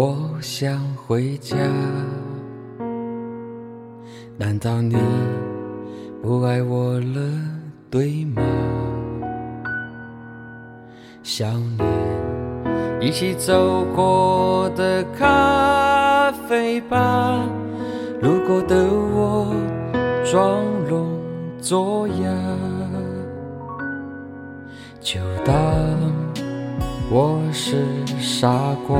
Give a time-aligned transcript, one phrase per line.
[0.00, 1.56] 我想回家。
[4.36, 4.96] 难道你
[6.22, 7.20] 不爱我了，
[7.90, 8.40] 对吗？
[11.24, 11.88] 想念
[13.00, 17.44] 一起走过的咖啡吧，
[18.22, 19.52] 路过的我
[20.24, 21.08] 装聋
[21.60, 22.32] 作哑，
[25.00, 25.54] 就当
[27.10, 27.84] 我是
[28.20, 28.96] 傻瓜，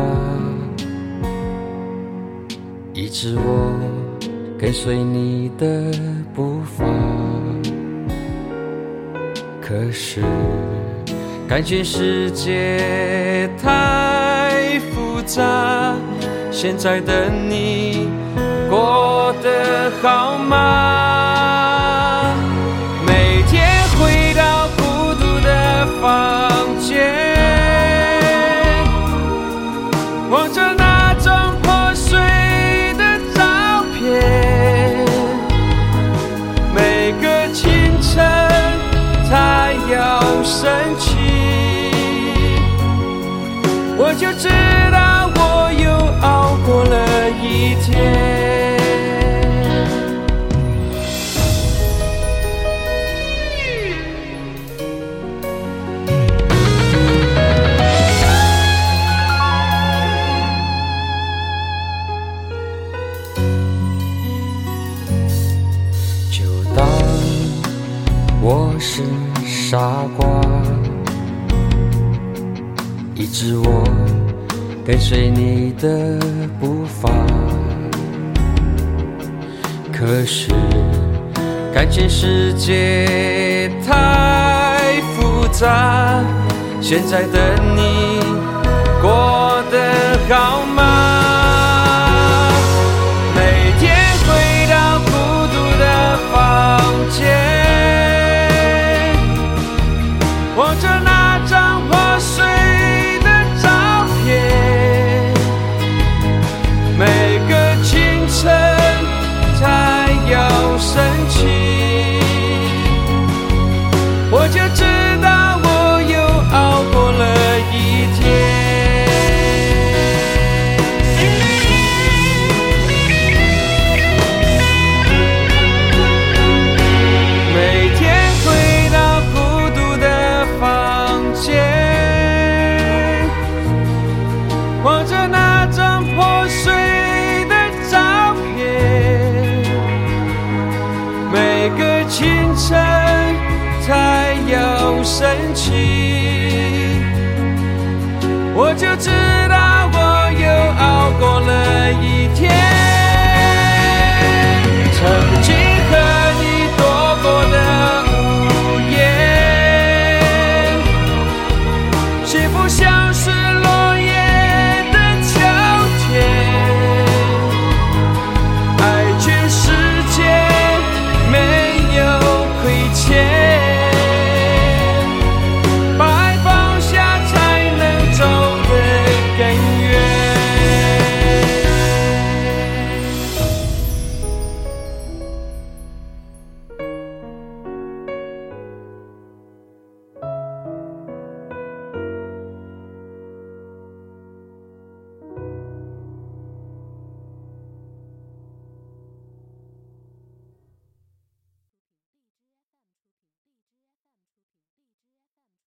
[3.01, 3.73] 一直我
[4.59, 5.93] 跟随你的
[6.35, 6.85] 步伐，
[9.63, 10.21] 可是。
[11.49, 15.95] 感情世界太复杂，
[16.51, 18.09] 现在的你
[18.69, 20.98] 过得好吗？
[68.51, 69.03] 我是
[69.45, 69.77] 傻
[70.17, 70.27] 瓜。
[73.15, 73.85] 一直我
[74.87, 76.19] 跟随你的
[76.59, 77.11] 步伐，
[79.93, 80.51] 可是
[81.75, 86.25] 感情世界太复杂，
[86.81, 88.19] 现在的你
[89.03, 90.88] 过得好吗？
[134.89, 136.73] 望着那张破碎
[137.45, 137.55] 的
[137.91, 138.57] 照片。
[141.31, 142.75] 每个清晨，
[143.87, 145.75] 太阳升起，
[148.55, 149.11] 我就知